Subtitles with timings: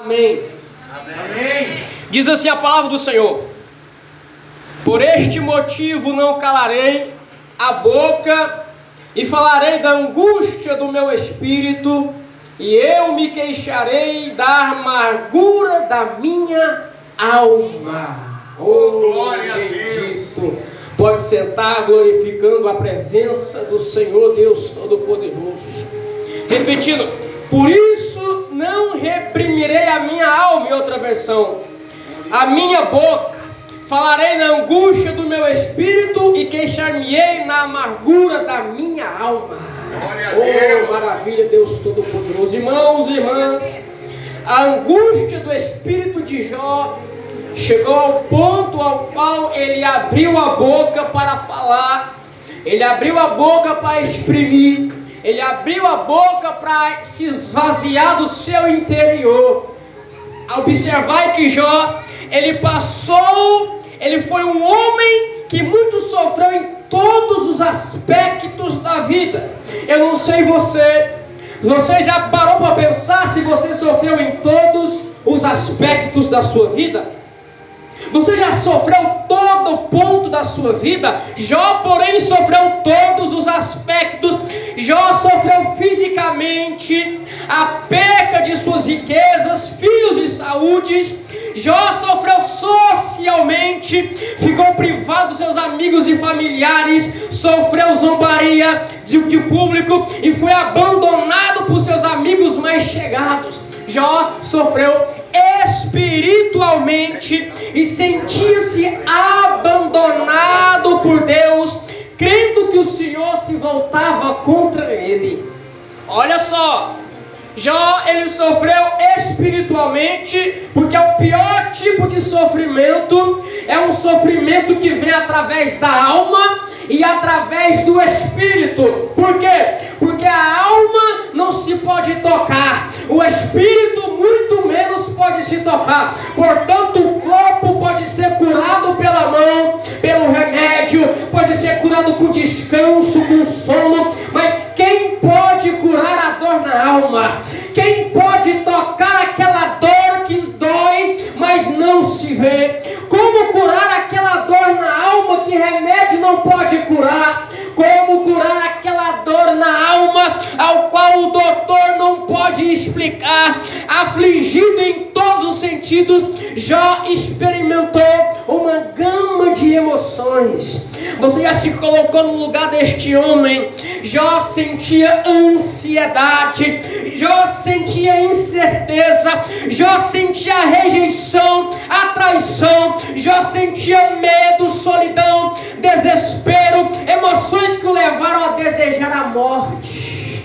[0.00, 0.44] Amém.
[0.94, 1.84] Amém.
[2.08, 3.42] Diz assim a palavra do Senhor:
[4.84, 7.12] Por este motivo não calarei
[7.58, 8.64] a boca
[9.16, 12.14] e falarei da angústia do meu espírito,
[12.60, 18.40] e eu me queixarei da amargura da minha alma.
[18.56, 20.58] Oh, glória bendito.
[20.96, 25.88] Pode sentar glorificando a presença do Senhor Deus Todo-Poderoso.
[26.48, 27.08] Repetindo,
[27.50, 31.60] por isso não reprimirei a minha alma, em outra versão,
[32.28, 33.38] a minha boca,
[33.88, 39.56] falarei na angústia do meu espírito e queixar-me-ei na amargura da minha alma.
[40.36, 42.56] Oh, maravilha, Deus Todo-Poderoso.
[42.56, 43.86] Irmãos e irmãs,
[44.44, 46.98] a angústia do espírito de Jó
[47.54, 52.18] chegou ao ponto ao qual ele abriu a boca para falar,
[52.66, 54.92] ele abriu a boca para exprimir,
[55.24, 59.76] ele abriu a boca para se esvaziar do seu interior.
[60.56, 62.00] Observar que Jó,
[62.30, 69.50] ele passou, ele foi um homem que muito sofreu em todos os aspectos da vida.
[69.86, 71.12] Eu não sei você,
[71.62, 77.18] você já parou para pensar se você sofreu em todos os aspectos da sua vida?
[78.12, 81.20] Você já sofreu todo o ponto da sua vida?
[81.36, 82.48] Jó, porém, sofreu.
[82.48, 83.07] Jó
[85.18, 91.18] sofreu fisicamente a perca de suas riquezas, filhos e saúdes.
[91.54, 100.06] Jó sofreu socialmente, ficou privado dos seus amigos e familiares, sofreu zombaria de, de público
[100.22, 103.60] e foi abandonado por seus amigos mais chegados.
[103.88, 104.92] Jó sofreu
[105.64, 111.87] espiritualmente e sentia-se abandonado por Deus,
[112.18, 115.50] crendo que o Senhor se voltava contra ele.
[116.08, 116.96] Olha só,
[117.58, 118.84] Jó ele sofreu
[119.16, 126.04] espiritualmente, porque é o pior tipo de sofrimento, é um sofrimento que vem através da
[126.04, 129.10] alma e através do espírito.
[129.16, 129.74] Por quê?
[129.98, 136.14] Porque a alma não se pode tocar, o espírito muito menos pode se tocar.
[136.36, 143.20] Portanto, o corpo pode ser curado pela mão, pelo remédio, pode ser curado com descanso,
[143.22, 147.42] com sono, mas quem pode curar a dor na alma?
[147.74, 152.82] Quem pode tocar aquela dor que dói, mas não se vê?
[153.08, 157.48] Como curar aquela dor na alma que remédio não pode curar?
[157.78, 163.62] Como curar aquela dor na alma ao qual o doutor não pode explicar?
[163.86, 166.24] Afligido em todos os sentidos,
[166.56, 168.02] Jó experimentou
[168.48, 170.88] uma gama de emoções.
[171.20, 173.70] Você já se colocou no lugar deste homem?
[174.02, 185.54] Jó sentia ansiedade, Jó sentia incerteza, Jó sentia rejeição, a traição, Jó sentia medo, solidão,
[185.80, 190.44] desespero, emoções que o levaram a desejar a morte.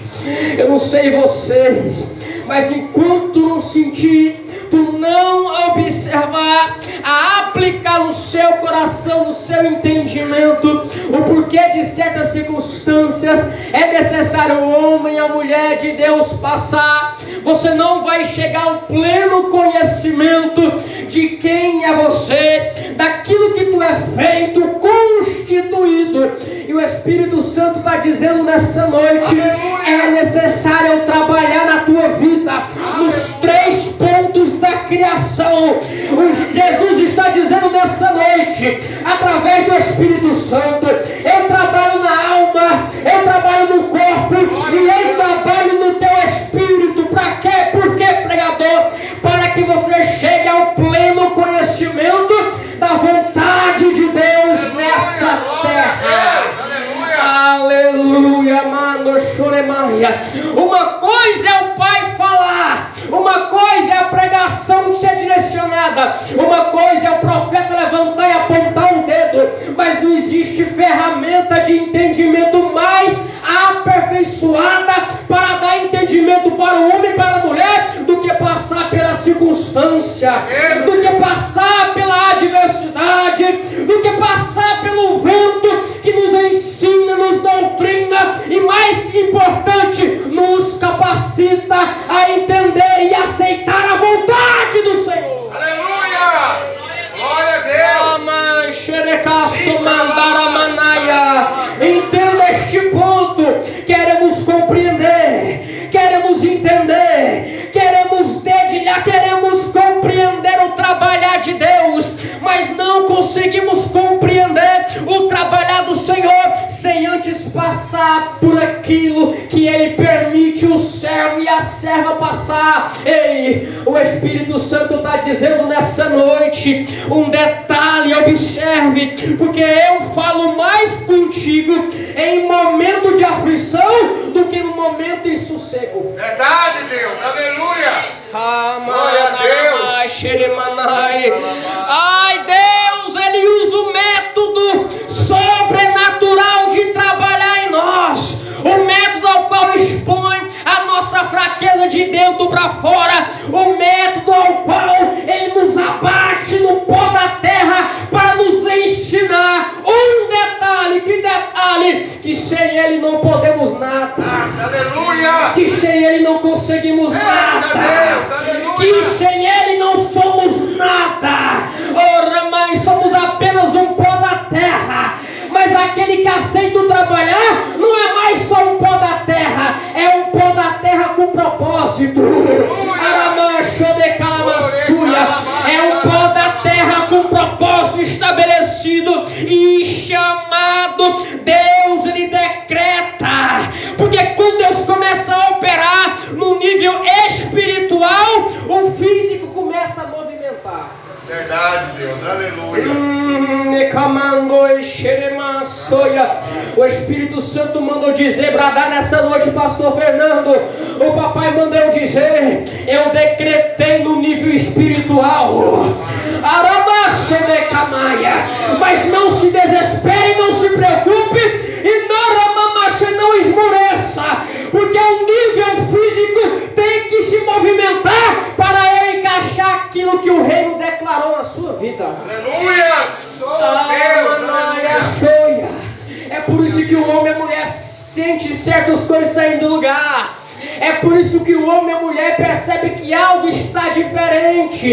[0.57, 4.43] Eu não sei vocês, mas enquanto não sentir
[4.73, 12.29] tu não observar, a aplicar no seu coração, no seu entendimento, o porquê de certas
[12.29, 17.19] circunstâncias é necessário o homem e a mulher de Deus passar.
[17.44, 20.62] Você não vai chegar ao pleno conhecimento
[21.07, 26.31] de quem é você, daquilo que tu é feito, constituído.
[26.67, 30.07] E o Espírito Santo está dizendo nessa noite: Aleluia.
[30.07, 32.51] é necessário trabalhar na tua vida,
[32.97, 35.79] nos três pontos da criação.
[36.53, 43.75] Jesus está dizendo nessa noite, através do Espírito Santo: eu trabalho na alma, eu trabalho
[43.75, 44.35] no corpo
[44.72, 47.06] e eu trabalho no teu espírito.
[47.07, 47.72] Para quê?
[47.74, 48.91] Por quê, pregador?
[49.22, 52.34] Para que você chegue ao pleno conhecimento
[52.78, 56.44] da vontade de Deus nessa terra.
[57.22, 60.16] Aleluia, mano, choremaia.
[60.56, 63.47] Uma coisa é o Pai falar, uma
[64.13, 70.13] pregação ser direcionada, uma coisa é o profeta levantar e apontar o dedo, mas não
[70.13, 74.94] existe ferramenta de entendimento mais aperfeiçoada
[75.27, 80.31] para dar entendimento para o homem e para a mulher do que passar pela circunstância,
[80.86, 81.01] do
[166.33, 167.69] não conseguimos nada.
[168.77, 171.69] Que sem Ele não somos nada.
[171.95, 175.19] Ora, mas somos apenas um pó da terra.
[175.51, 177.73] Mas aquele que aceita trabalhar
[207.44, 210.50] Santo mandou dizer, bradar nessa noite, Pastor Fernando.
[211.00, 212.63] O papai mandou eu dizer.
[212.88, 215.86] Eu decretei no nível espiritual.
[216.42, 218.34] Aramache de camaia.
[218.80, 221.40] Mas não se desespere, não se preocupe.
[221.84, 224.24] E não ramamache, não esmoreça.
[224.72, 230.78] Porque o nível físico tem que se movimentar para eu encaixar aquilo que o reino
[230.78, 232.06] declarou na sua vida.
[232.06, 233.04] Aleluia.
[233.92, 234.02] É
[236.55, 240.38] por isso que o homem e a mulher sente certas coisas saindo do lugar.
[240.79, 244.88] É por isso que o homem e a mulher percebe que algo está diferente.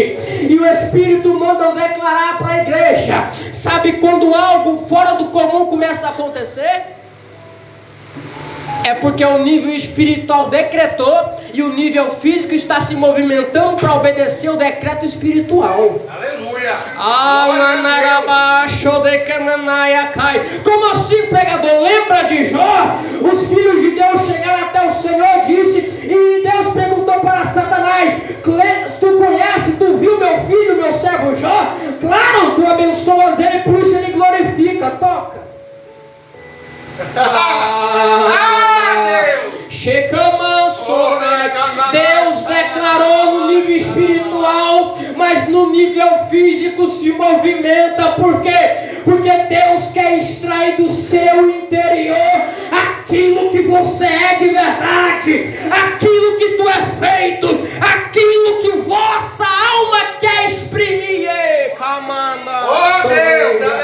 [0.49, 3.29] E o Espírito manda declarar para a igreja.
[3.53, 7.00] Sabe quando algo fora do comum começa a acontecer?
[8.83, 14.49] É porque o nível espiritual decretou e o nível físico está se movimentando para obedecer
[14.49, 15.99] o decreto espiritual.
[16.09, 16.75] Aleluia.
[20.63, 21.81] Como assim, pregador?
[21.81, 22.99] Lembra de Jó?
[23.21, 28.21] Os filhos de Deus chegaram até o Senhor e disse, e Deus perguntou para Satanás:
[28.43, 31.75] Tu conhece, tu viu meu filho, meu servo Jó?
[31.99, 34.91] Claro, tu abençoas ele, por isso ele glorifica.
[34.91, 35.40] Toca.
[41.91, 48.11] Deus declarou no nível espiritual, mas no nível físico se movimenta.
[48.13, 49.01] Por quê?
[49.03, 52.17] Porque Deus quer extrair do seu interior
[52.71, 60.17] aquilo que você é de verdade, aquilo que tu é feito, aquilo que vossa alma
[60.19, 61.29] quer exprimir.
[61.77, 62.51] Camanda.
[62.67, 63.80] Oh Deus,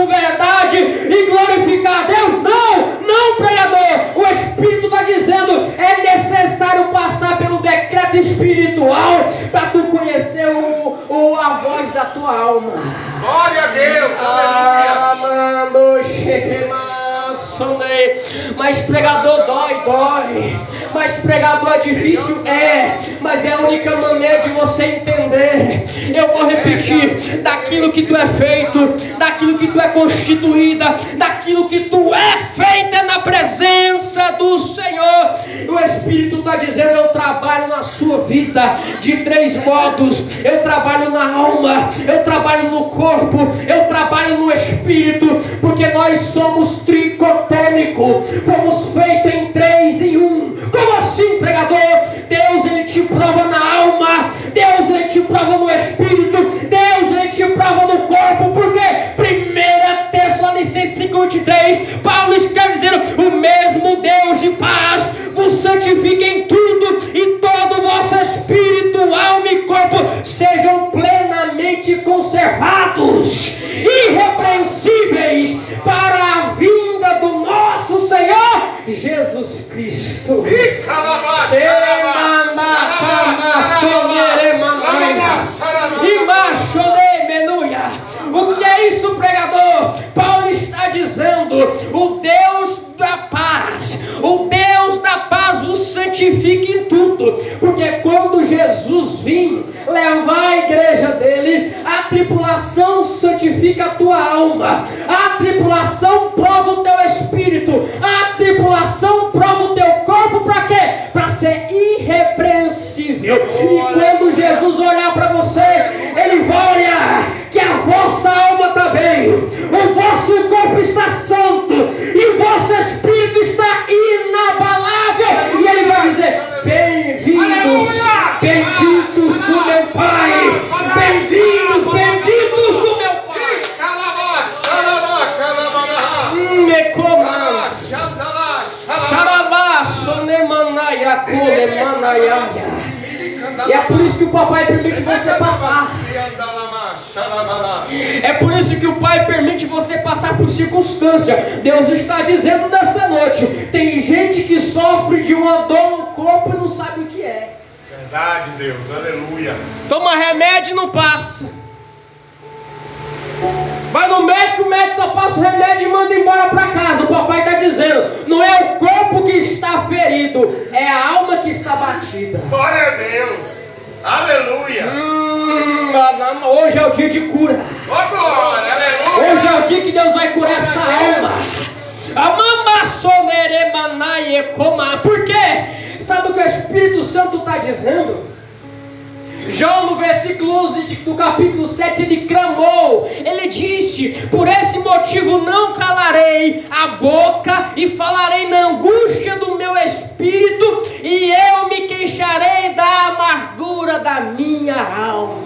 [0.00, 2.42] com verdade e glorificar a Deus?
[2.42, 4.16] Não, não, pregador.
[4.16, 11.36] O Espírito está dizendo: é necessário passar pelo decreto espiritual para tu conhecer o, o,
[11.36, 12.72] a voz da tua alma.
[13.20, 16.69] Glória a Deus, Ah, aleluia.
[18.56, 20.60] Mas pregador dói, dói.
[20.94, 22.96] Mas pregador é difícil, é.
[23.20, 25.84] Mas é a única maneira de você entender.
[26.14, 31.80] Eu vou repetir: daquilo que tu é feito, daquilo que tu é constituída, daquilo que
[31.80, 35.34] tu é feita na presença do Senhor.
[35.68, 40.44] O Espírito está dizendo: Eu trabalho na sua vida de três modos.
[40.44, 43.38] Eu trabalho na alma, eu trabalho no corpo,
[43.68, 45.26] eu trabalho no espírito,
[45.60, 46.80] porque nós somos
[47.50, 50.56] tricotômico, fomos feitos em três em um.
[50.70, 51.78] Como assim, pregador?
[52.28, 56.38] Deus ele te prova na alma, Deus ele te prova no espírito,
[56.68, 58.80] Deus ele te prova no corpo, porque
[59.16, 67.00] primeira Tessalonicenses 5:23, Paulo está dizendo: o mesmo Deus de paz vos santifique em tudo
[67.14, 74.59] e todo o vosso espírito, alma e corpo sejam plenamente conservados, irrepreensíveis
[151.62, 156.56] Deus está dizendo nessa noite: tem gente que sofre de uma dor no corpo e
[156.56, 157.56] não sabe o que é.
[157.90, 159.54] Verdade, Deus, aleluia.
[159.88, 161.50] Toma remédio e não passa.
[163.92, 167.04] Vai no médico, o médico só passa o remédio e manda embora para casa.
[167.04, 171.50] O papai está dizendo: não é o corpo que está ferido, é a alma que
[171.50, 172.40] está batida.
[172.48, 173.59] Glória a Deus.
[174.02, 174.86] Aleluia.
[174.86, 175.92] Hum,
[176.46, 177.60] hoje é o dia de cura.
[179.12, 179.32] Aleluia.
[179.32, 181.30] Hoje é o dia que Deus vai curar essa alma.
[185.02, 186.00] Por quê?
[186.00, 188.29] Sabe o que o Espírito Santo está dizendo?
[189.48, 195.72] João, no versículo 11 do capítulo 7, ele clamou, ele disse: Por esse motivo não
[195.74, 203.08] calarei a boca e falarei na angústia do meu espírito, e eu me queixarei da
[203.08, 205.40] amargura da minha alma.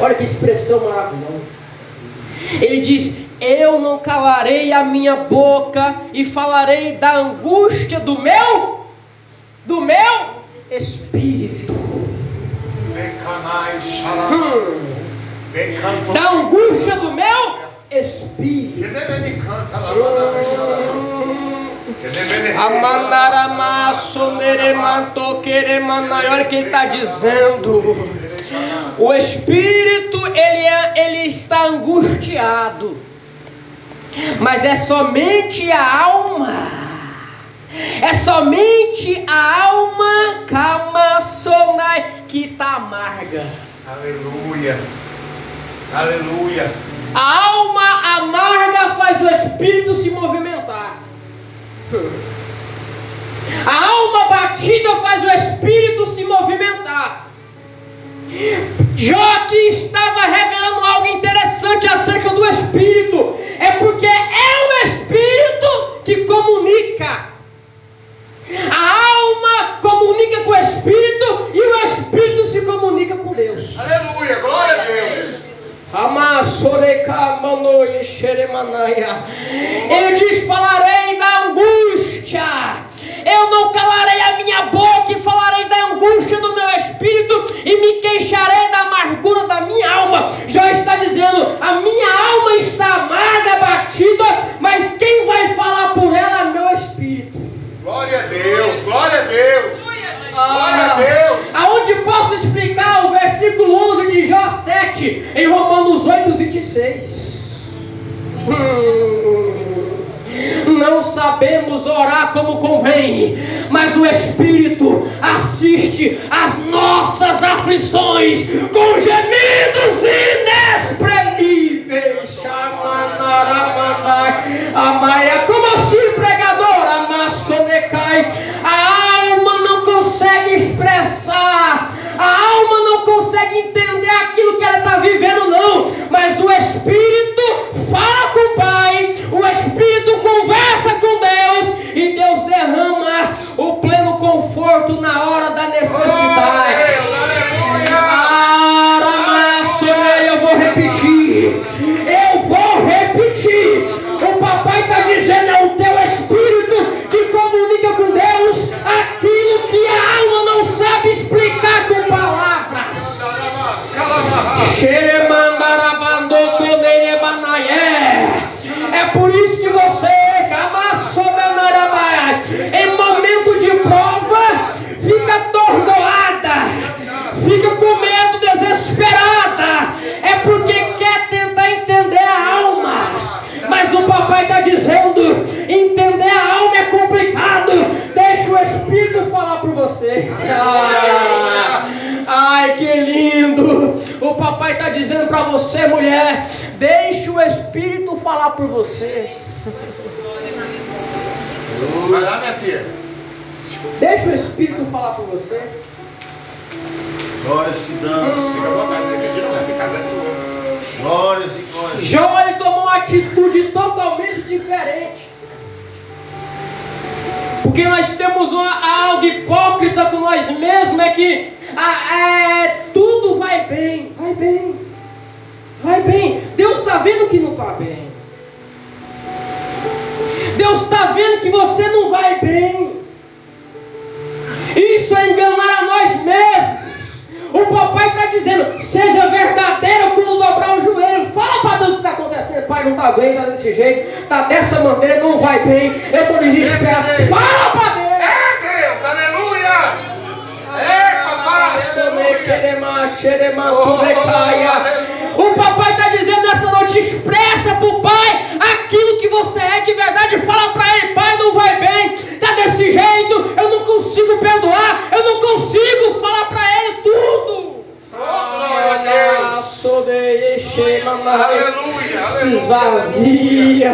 [0.00, 1.60] Olha que expressão maravilhosa.
[2.60, 8.86] Ele diz: Eu não calarei a minha boca e falarei da angústia do meu,
[9.66, 10.40] do meu
[10.70, 11.39] espírito.
[16.12, 17.58] Da angústia do meu
[17.90, 18.80] espírito.
[26.30, 27.96] Olha o que ele está dizendo.
[28.98, 32.96] O espírito ele, é, ele está angustiado,
[34.40, 36.68] mas é somente a alma.
[38.02, 40.44] É somente a alma.
[40.46, 43.44] Kamassonai que está amarga.
[43.86, 44.78] Aleluia.
[45.92, 46.72] Aleluia.
[47.12, 50.98] A alma amarga faz o espírito se movimentar.
[53.66, 57.26] A alma batida faz o espírito se movimentar.
[58.96, 63.36] Jó aqui estava revelando algo interessante acerca do espírito.
[63.58, 67.30] É porque é o espírito que comunica.
[68.70, 73.78] A alma comunica com o Espírito e o Espírito se comunica com Deus.
[73.78, 75.50] Aleluia, glória a Deus.
[79.90, 82.42] Ele diz: Falarei da angústia,
[83.26, 87.92] eu não calarei a minha boca e falarei da angústia do meu espírito e me
[88.00, 90.30] queixarei da amargura da minha alma.
[90.46, 94.24] Já está dizendo: a minha alma está amarga, batida,
[94.60, 97.49] mas quem vai falar por ela é meu espírito.
[97.82, 99.78] Glória a Deus, glória a Deus.
[99.80, 100.10] Glória a
[100.92, 101.38] Ah, Deus.
[101.54, 107.04] aonde posso explicar o versículo 11 de Jó 7 em Romanos 8, 26?
[108.48, 109.50] Hum,
[110.78, 113.36] Não sabemos orar como convém,
[113.70, 122.30] mas o Espírito assiste às nossas aflições com gemidos inexprimíveis.
[122.40, 124.70] Xamanaramandai.
[124.74, 125.40] Amaia,
[202.08, 202.86] Vai lá, minha filha.
[203.98, 205.60] Deixa o Espírito falar por você.
[207.44, 208.54] Glórias te damos.
[208.54, 211.02] Fica à vontade, você acredita, a casa é sua.
[211.02, 212.04] Glórias e glórias.
[212.04, 215.28] Jó ele tomou uma atitude totalmente diferente.
[217.62, 223.66] Porque nós temos uma, algo hipócrita com nós mesmos, é que ah, é, tudo vai
[223.66, 224.74] bem, vai bem,
[225.84, 226.40] vai bem.
[226.56, 228.09] Deus está vendo que não está bem.
[230.60, 233.00] Deus está vendo que você não vai bem.
[234.76, 236.80] Isso é enganar a nós mesmos.
[237.54, 241.32] O papai está dizendo: seja verdadeiro quando dobrar o joelho.
[241.32, 242.66] Fala para Deus o que está acontecendo.
[242.66, 245.98] Pai, não está bem, está desse jeito, está dessa maneira, não vai bem.
[246.12, 247.08] Eu estou desesperado.
[247.28, 248.10] Fala para Deus.
[248.20, 249.92] É Deus, aleluia!
[250.78, 251.80] É, papai,
[254.68, 255.20] aleluia!
[255.38, 259.94] O papai está dizendo nessa noite: expressa para o pai aquilo que você é de
[259.94, 260.38] verdade.
[260.38, 265.24] Fala para ele: pai, não vai bem, está desse jeito, eu não consigo perdoar, eu
[265.24, 267.84] não consigo falar para ele tudo.
[268.12, 268.60] Oh!
[269.00, 273.92] Aleluia, Se aleluia, esvazia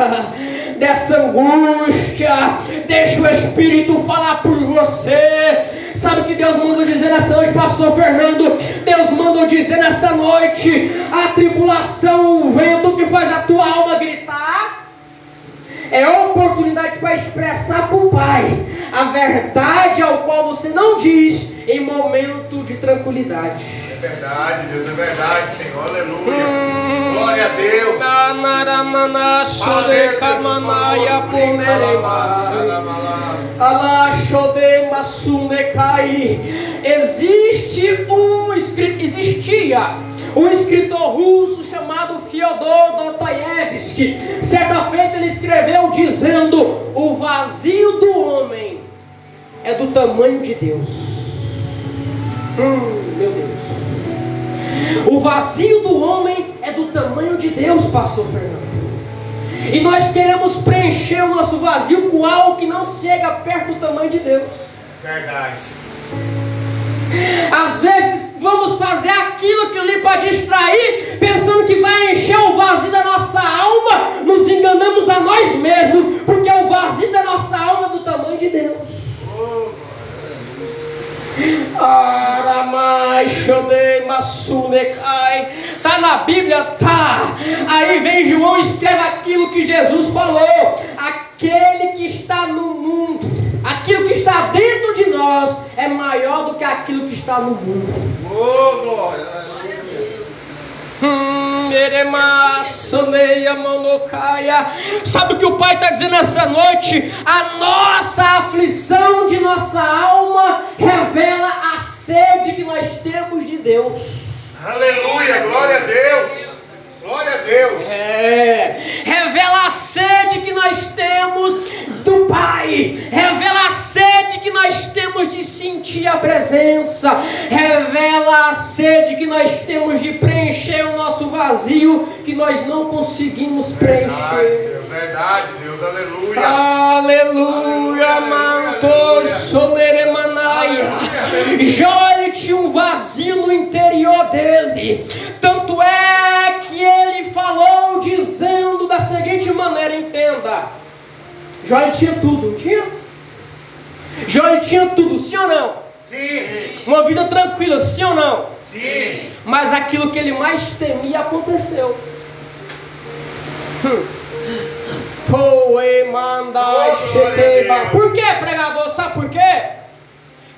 [0.79, 5.63] dessa angústia, deixa o Espírito falar por você.
[5.97, 8.59] Sabe o que Deus mandou dizer nessa noite, Pastor Fernando?
[8.85, 9.11] Deus
[9.47, 14.87] dizer nessa noite: a tribulação, o vento que faz a tua alma gritar.
[15.91, 21.81] É oportunidade para expressar para o Pai a verdade ao qual você não diz em
[21.81, 23.86] momento de tranquilidade.
[23.97, 26.45] É verdade, Deus, é verdade, Senhor, aleluia!
[27.15, 27.99] Glória a Deus!
[27.99, 32.85] Nanaramaná, sodecamanaya, ponerema.
[33.59, 36.39] Alaxodema sunecai.
[36.85, 39.81] Existe um existia
[40.37, 44.19] um escritor russo chamado Fyodor Dostoiévski.
[44.43, 48.79] Certa feita ele escreveu dizendo: "O vazio do homem
[49.65, 51.26] é do tamanho de Deus."
[52.59, 53.51] Hum, meu Deus.
[55.07, 58.67] O vazio do homem é do tamanho de Deus, pastor Fernando.
[59.73, 64.11] E nós queremos preencher o nosso vazio com algo que não chega perto do tamanho
[64.11, 64.51] de Deus.
[65.03, 65.57] Verdade.
[67.51, 72.91] Às vezes vamos fazer aquilo que ali para distrair, pensando que vai encher o vazio
[72.91, 77.91] da nossa alma, nos enganamos a nós mesmos, porque o vazio da nossa alma é
[77.91, 78.77] do tamanho de Deus.
[79.37, 79.69] Oh,
[81.79, 85.49] Aramai, Shodei, Masunekai.
[85.83, 86.63] Tá na Bíblia?
[86.79, 87.37] Tá.
[87.69, 90.81] Aí vem João e escreve aquilo que Jesus falou.
[90.97, 93.27] Aquele que está no mundo,
[93.65, 97.93] aquilo que está dentro de nós, é maior do que aquilo que está no mundo.
[98.31, 99.27] Oh, glória.
[101.03, 101.36] Hum.
[105.05, 107.13] Sabe o que o Pai está dizendo essa noite?
[107.25, 114.27] A nossa aflição de nossa alma revela a sede que nós temos de Deus.
[114.65, 116.56] aleluia, glória a Deus!
[117.07, 117.89] Glória a Deus!
[117.89, 121.55] É, revela a sede que nós temos
[122.05, 129.15] do Pai, revela a sede que nós temos de sentir a presença, revela a sede
[129.15, 134.73] que nós temos de preencher o nosso vazio que nós não conseguimos Verdade, preencher.
[134.73, 136.47] Deus, verdade, Deus, aleluia!
[136.47, 139.35] Aleluia, Aleluia, manto aleluia.
[139.35, 140.89] soleremanaia.
[140.93, 141.69] Aleluia.
[141.71, 145.07] Jó ele tinha um vazio no interior dele.
[145.41, 150.67] Tanto é que ele falou dizendo da seguinte maneira, entenda.
[151.65, 152.85] Jó ele tinha tudo, não tinha?
[154.29, 155.87] Jó ele tinha tudo, sim ou não?
[156.05, 158.47] Sim, Uma vida tranquila, sim ou não?
[158.63, 161.97] sim, Mas aquilo que ele mais temia aconteceu.
[163.85, 164.05] Hum.
[167.91, 168.91] Por que, pregador?
[168.91, 169.63] Sabe por quê?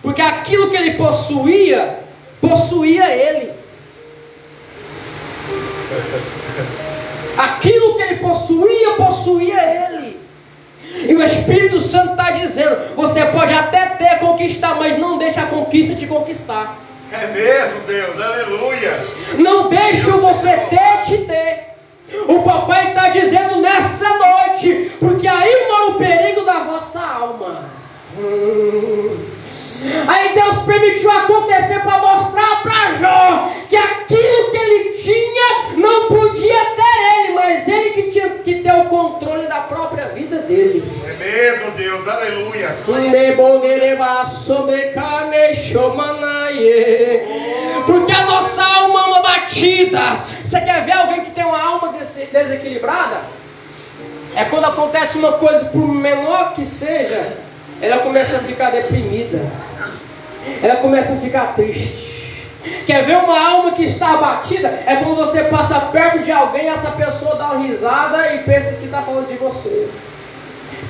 [0.02, 2.00] Porque aquilo que ele possuía,
[2.40, 3.52] possuía ele.
[7.36, 10.20] Aquilo que ele possuía, possuía ele.
[11.08, 15.46] E o Espírito Santo está dizendo: você pode até ter conquistar, mas não deixa a
[15.46, 16.78] conquista te conquistar.
[17.12, 18.98] é mesmo, Deus, aleluia!
[19.38, 21.68] Não deixa você ter te ter.
[22.26, 23.60] O papai está dizendo
[24.58, 27.64] noite, porque aí mora o perigo da vossa alma.
[30.08, 36.64] Aí Deus permitiu acontecer para mostrar para Jó que aquilo que ele tinha não podia
[36.74, 40.82] ter ele, mas ele que tinha que ter o controle da própria vida dele.
[41.06, 42.72] É mesmo, Deus, aleluia!
[47.86, 50.24] Porque a nossa alma ama abatida.
[50.44, 51.94] Você quer ver alguém que tem uma alma
[52.32, 53.37] desequilibrada?
[54.34, 57.38] É quando acontece uma coisa, por menor que seja,
[57.80, 59.40] ela começa a ficar deprimida,
[60.62, 62.46] ela começa a ficar triste.
[62.86, 64.68] Quer ver uma alma que está abatida?
[64.86, 68.86] É quando você passa perto de alguém, essa pessoa dá uma risada e pensa que
[68.86, 69.88] está falando de você,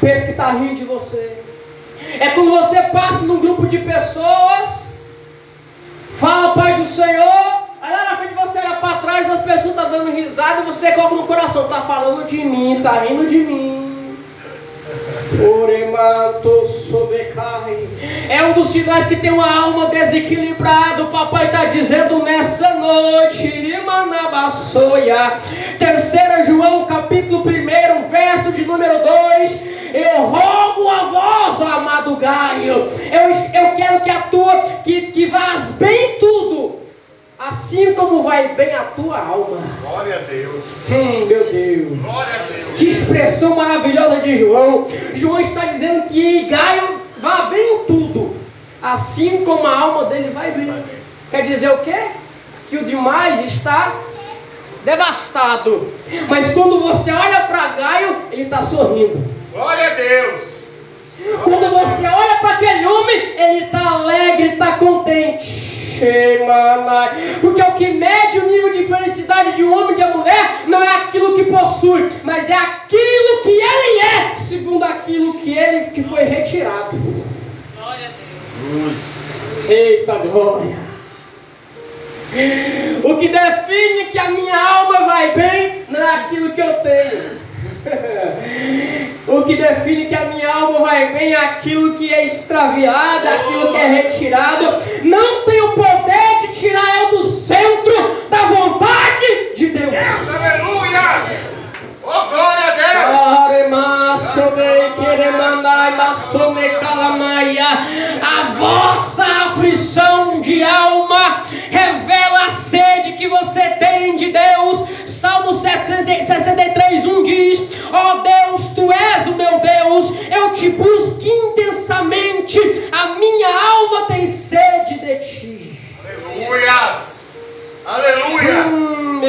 [0.01, 1.39] pensa que está rindo de você.
[2.21, 4.88] É quando você passa num grupo de pessoas,
[6.19, 9.85] fala Pai do Senhor, aí lá na frente você olha para trás, as pessoas estão
[9.85, 13.39] tá dando risada e você coloca no coração, está falando de mim, está rindo de
[13.39, 14.17] mim.
[18.29, 21.05] É um dos sinais que tem uma alma desequilibrada.
[21.05, 23.47] O papai está dizendo nessa noite.
[25.79, 29.78] Terceira João, capítulo 1, verso de número 2.
[29.95, 32.73] Eu rogo a vós, amado Gaio.
[32.73, 36.79] Eu, eu quero que a tua, que, que vás bem tudo
[37.39, 39.59] assim como vai bem a tua alma.
[39.81, 40.65] Glória a Deus.
[40.91, 41.99] Hum, meu Deus.
[42.01, 42.75] Glória a Deus.
[42.77, 44.87] Que expressão maravilhosa de João.
[45.15, 48.37] João está dizendo que Gaio vá bem em tudo,
[48.83, 50.67] assim como a alma dele vai bem.
[50.67, 50.99] Vai bem.
[51.31, 52.11] Quer dizer o quê?
[52.69, 53.95] Que o demais está
[54.85, 55.93] devastado.
[56.29, 59.38] Mas quando você olha para Gaio, ele está sorrindo.
[59.53, 60.41] Glória a Deus.
[61.43, 65.99] Quando você olha para aquele homem, ele está alegre, está contente.
[67.41, 70.63] Porque o que mede o nível de felicidade de um homem e de uma mulher
[70.69, 75.87] não é aquilo que possui, mas é aquilo que ele é, segundo aquilo que ele
[75.87, 76.97] que foi retirado.
[77.77, 78.11] Glória a
[78.71, 79.03] Deus.
[79.69, 80.77] Eita glória.
[83.03, 87.48] O que define que a minha alma vai bem não é aquilo que eu tenho.
[89.27, 93.73] o que define que a minha alma vai bem é aquilo que é extraviado, aquilo
[93.73, 94.65] que é retirado.
[95.05, 99.95] Não tem o poder de tirar eu do centro da vontade de Deus.
[99.95, 100.78] aleluia!
[122.49, 125.79] Intensamente, a minha alma tem sede de ti.
[126.05, 126.97] Aleluia!
[127.85, 128.67] Aleluia!
[128.67, 129.21] Hum,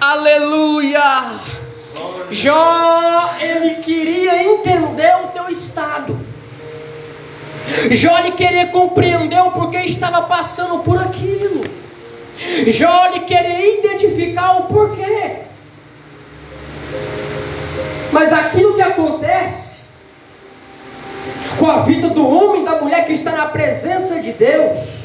[0.00, 1.40] Aleluia!
[2.30, 6.18] Jó, ele queria entender o teu estado.
[7.90, 11.62] Jó ele queria compreender o porquê estava passando por aquilo.
[12.66, 15.51] Jó ele queria identificar o porquê.
[18.12, 19.80] Mas aquilo que acontece
[21.58, 25.02] com a vida do homem e da mulher que está na presença de Deus,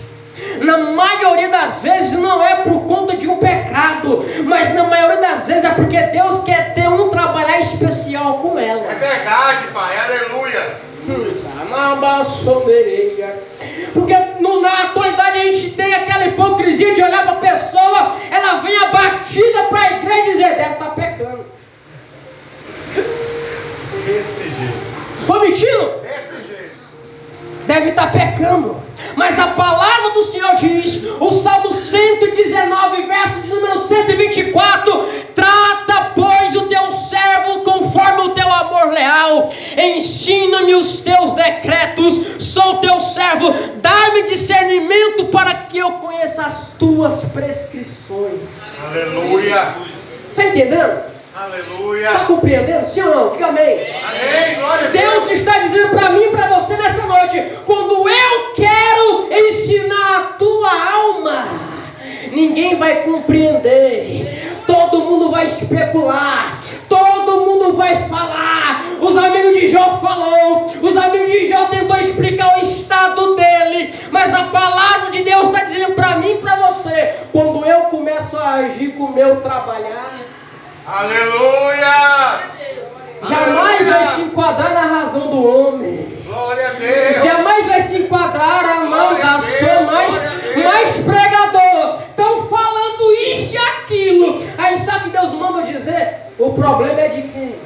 [0.61, 5.47] na maioria das vezes não é por conta de um pecado, mas na maioria das
[5.47, 8.91] vezes é porque Deus quer ter um trabalhar especial com ela.
[8.91, 10.77] É verdade, Pai, aleluia.
[13.93, 18.61] Porque no, na atualidade a gente tem aquela hipocrisia de olhar para a pessoa, ela
[18.61, 21.45] vem abatida para a igreja e dizer: deve estar tá pecando.
[24.07, 24.87] Desse jeito.
[25.19, 26.01] Estou mentindo?
[26.01, 26.77] Desse jeito.
[27.65, 28.77] Deve estar tá pecando.
[29.17, 36.55] Mas a palavra do Senhor diz, o Salmo 119, verso de número 124: Trata, pois,
[36.55, 43.53] o teu servo conforme o teu amor leal, ensina-me os teus decretos, sou teu servo,
[43.81, 48.61] dá-me discernimento para que eu conheça as tuas prescrições.
[48.81, 49.75] Aleluia!
[50.29, 51.16] Está entendendo?
[51.37, 52.13] Aleluia.
[52.13, 52.83] Está compreendendo?
[52.87, 53.29] Sim ou não?
[53.29, 53.95] Diga amém.
[54.03, 54.55] Amém.
[54.55, 60.17] Glória Deus está dizendo para mim e para você nessa noite: quando eu quero ensinar
[60.17, 61.47] a tua alma,
[62.31, 64.63] ninguém vai compreender.
[64.65, 66.57] Todo mundo vai especular,
[66.89, 68.83] todo mundo vai falar.
[68.99, 74.33] Os amigos de Jó falou, os amigos de Jó tentou explicar o estado dele, mas
[74.33, 78.55] a palavra de Deus está dizendo para mim e para você: quando eu começo a
[78.55, 80.17] agir com o meu trabalhar,
[80.87, 82.39] Aleluia!
[83.27, 83.93] Jamais Aleluia.
[83.93, 86.23] vai se enquadrar na razão do homem.
[86.25, 87.23] Glória a Deus.
[87.25, 90.13] Jamais vai se enquadrar a mão da sua mais,
[90.63, 91.99] mais pregador.
[92.09, 94.41] Estão falando isso e aquilo.
[94.57, 96.19] Aí sabe que Deus manda dizer?
[96.39, 97.59] O problema é de quem?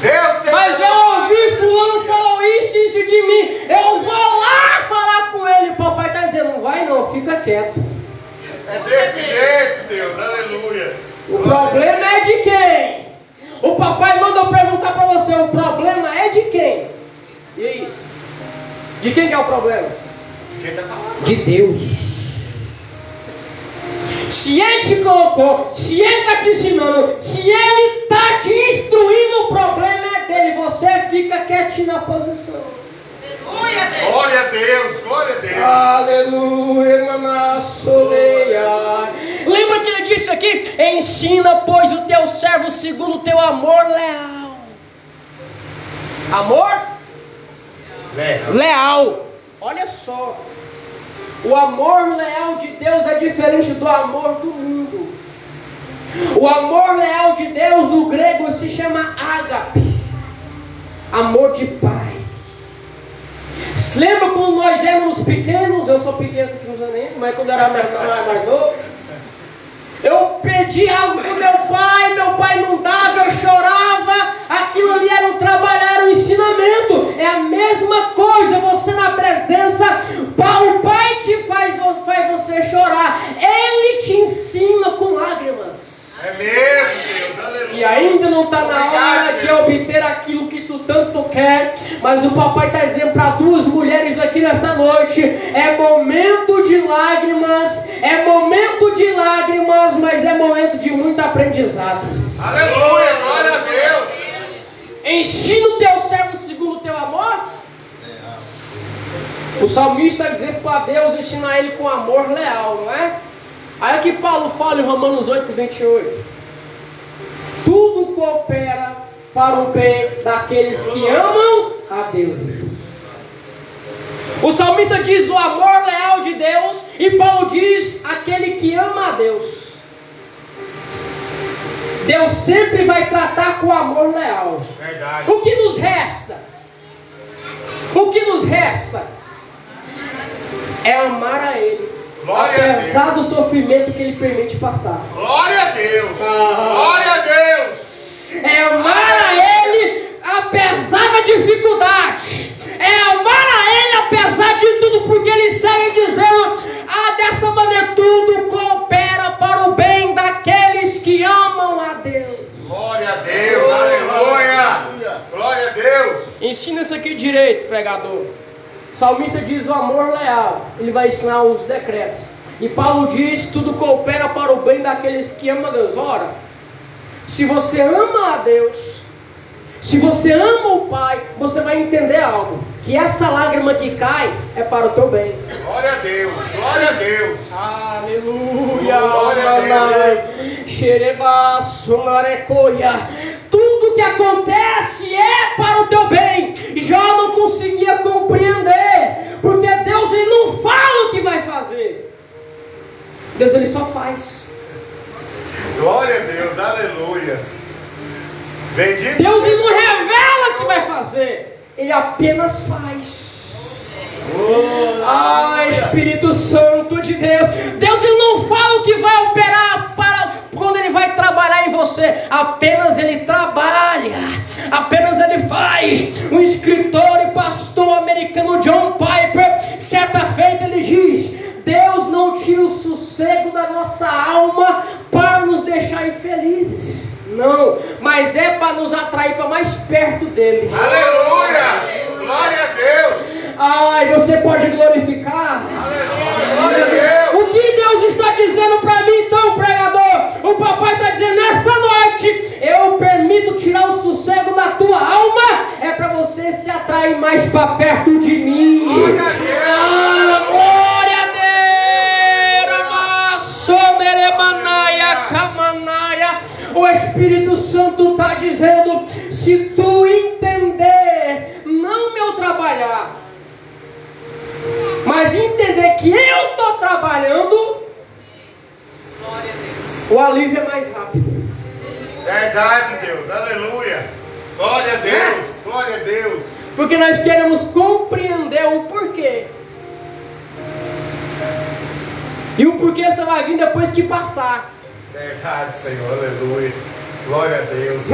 [0.00, 3.66] Deus Mas eu ouvi fulano falou isso e isso de mim.
[3.68, 5.70] Eu vou lá falar com ele.
[5.72, 7.92] O papai está dizendo, não vai não, fica quieto.
[8.68, 9.51] É desse jeito,
[9.92, 10.96] Deus, aleluia.
[11.28, 13.06] O problema é de quem?
[13.60, 16.88] O papai mandou perguntar para você: o problema é de quem?
[17.58, 17.88] E aí?
[19.02, 19.88] De quem que é o problema?
[20.56, 21.24] De quem tá falando?
[21.24, 22.12] De Deus.
[24.30, 29.48] Se Ele te colocou, se Ele está te ensinando, se Ele está te instruindo, o
[29.48, 30.56] problema é dele.
[30.56, 32.62] Você fica quietinho na posição.
[33.40, 34.10] Aleluia, Deus.
[34.12, 35.62] Glória a Deus, glória a Deus.
[35.62, 38.66] Aleluia, manassoleia.
[39.46, 40.74] Lembra que ele disse aqui?
[40.78, 44.56] Ensina, pois, o teu servo segundo o teu amor leal.
[46.32, 46.72] Amor
[48.14, 48.52] Leal.
[48.52, 49.26] leal.
[49.60, 50.36] Olha só.
[51.44, 55.12] O amor leal de Deus é diferente do amor do mundo.
[56.36, 60.00] O amor leal de Deus no grego se chama ágape.
[61.12, 62.01] Amor de pai.
[63.74, 65.88] Se Lembra quando nós éramos pequenos?
[65.88, 66.50] Eu sou pequeno,
[66.92, 68.74] nem, mas quando era mais, mais, mais novo.
[70.02, 74.34] Eu pedi algo pro meu pai, meu pai não dava, eu chorava.
[74.48, 77.14] Aquilo ali era um trabalho, era um ensinamento.
[77.18, 79.86] É a mesma coisa, você na presença,
[80.22, 83.20] o pai te faz, faz você chorar.
[83.40, 85.72] Ele te ensina com lágrimas.
[86.24, 87.74] É mesmo, Deus, aleluia.
[87.74, 92.30] E ainda não está na hora de obter aquilo que tu tanto quer, mas o
[92.32, 98.94] papai está dizendo para duas mulheres aqui nessa noite: é momento de lágrimas, é momento
[98.94, 102.06] de lágrimas, mas é momento de muito aprendizado.
[102.38, 104.08] Aleluia, glória a Deus.
[105.04, 107.44] Ensina o teu servo segundo o teu amor.
[109.60, 113.12] O salmista está dizendo para Deus ensinar ele com amor leal, não é?
[113.80, 116.24] Aí aqui Paulo fala em Romanos 8, 28.
[117.64, 119.01] Tudo coopera
[119.34, 122.62] para o bem daqueles que amam a Deus.
[124.42, 129.12] O salmista diz o amor leal de Deus, e Paulo diz aquele que ama a
[129.12, 129.62] Deus.
[132.06, 134.62] Deus sempre vai tratar com amor leal.
[134.78, 135.30] Verdade.
[135.30, 136.36] O que nos resta?
[137.94, 139.06] O que nos resta
[140.84, 141.88] é amar a Ele,
[142.24, 145.00] Glória apesar do sofrimento que Ele permite passar.
[145.14, 146.16] Glória a Deus.
[146.20, 146.72] Ah.
[146.74, 147.91] Glória a Deus.
[148.42, 152.52] É amar a Ele apesar da dificuldade.
[152.78, 158.48] É amar a Ele apesar de tudo, porque Ele segue dizendo: Ah, dessa maneira tudo
[158.48, 162.40] coopera para o bem daqueles que amam a Deus.
[162.66, 163.72] Glória a Deus.
[163.72, 164.82] Aleluia.
[165.30, 166.26] Glória a Deus.
[166.40, 168.26] Ensina isso aqui direito, pregador.
[168.92, 170.66] Salmista diz o amor leal.
[170.78, 172.20] Ele vai ensinar os decretos.
[172.60, 175.96] E Paulo diz: tudo coopera para o bem daqueles que amam a Deus.
[175.96, 176.30] Ora,
[177.32, 179.04] se você ama a Deus,
[179.80, 184.62] se você ama o Pai, você vai entender algo: que essa lágrima que cai é
[184.62, 185.34] para o teu bem.
[185.64, 186.32] Glória a Deus.
[186.54, 187.38] Glória a Deus.
[187.50, 189.50] Aleluia, Glória
[190.64, 190.68] a.
[190.68, 192.92] Xerebaço, narecoia.
[193.50, 196.54] Tudo que acontece é para o teu bem.
[196.76, 202.14] Jó não conseguia compreender, porque Deus ele não fala o que vai fazer.
[203.38, 204.51] Deus ele só faz.
[205.78, 206.58] Glória a Deus.
[206.58, 207.40] Aleluia.
[208.74, 209.22] Bendito.
[209.22, 211.58] Deus ele não revela o que vai fazer.
[211.76, 213.32] Ele apenas faz.
[215.04, 217.50] Ah, Espírito Santo de Deus.
[217.78, 222.14] Deus ele não fala o que vai operar para quando ele vai trabalhar em você.
[222.30, 224.16] Apenas ele trabalha.
[224.70, 226.30] Apenas ele faz.
[226.30, 232.70] O escritor e pastor americano John Piper, certa feita ele diz: Deus não tira o
[232.70, 237.08] sossego da nossa alma para nos deixar infelizes.
[237.28, 240.70] Não, mas é para nos atrair para mais perto dele.
[240.74, 242.18] Aleluia.
[242.18, 243.32] Glória a Deus.
[243.58, 245.62] Ai, você pode glorificar.
[245.84, 246.56] Aleluia.
[246.56, 247.42] Glória a Deus.
[247.42, 250.02] O que Deus está dizendo para mim, então, pregador?
[250.42, 255.90] O papai está dizendo nessa noite: eu permito tirar o sossego da tua alma, é
[255.92, 258.84] para você se atrair mais para perto de mim.
[258.92, 259.51] Glória a Deus.
[269.42, 273.16] Se tu entender, não meu trabalhar,
[275.04, 277.82] mas entender que eu estou trabalhando,
[280.10, 281.42] o alívio é mais rápido.
[282.24, 283.28] Verdade, Deus.
[283.28, 284.06] Aleluia.
[284.56, 285.52] Glória a Deus.
[285.64, 286.42] Glória a Deus.
[286.76, 289.46] Porque nós queremos compreender o porquê.
[292.56, 294.70] E o porquê só vai vir depois que passar.
[295.12, 296.12] Verdade, Senhor.
[296.12, 296.72] Aleluia.
[297.26, 298.06] Glória a Deus.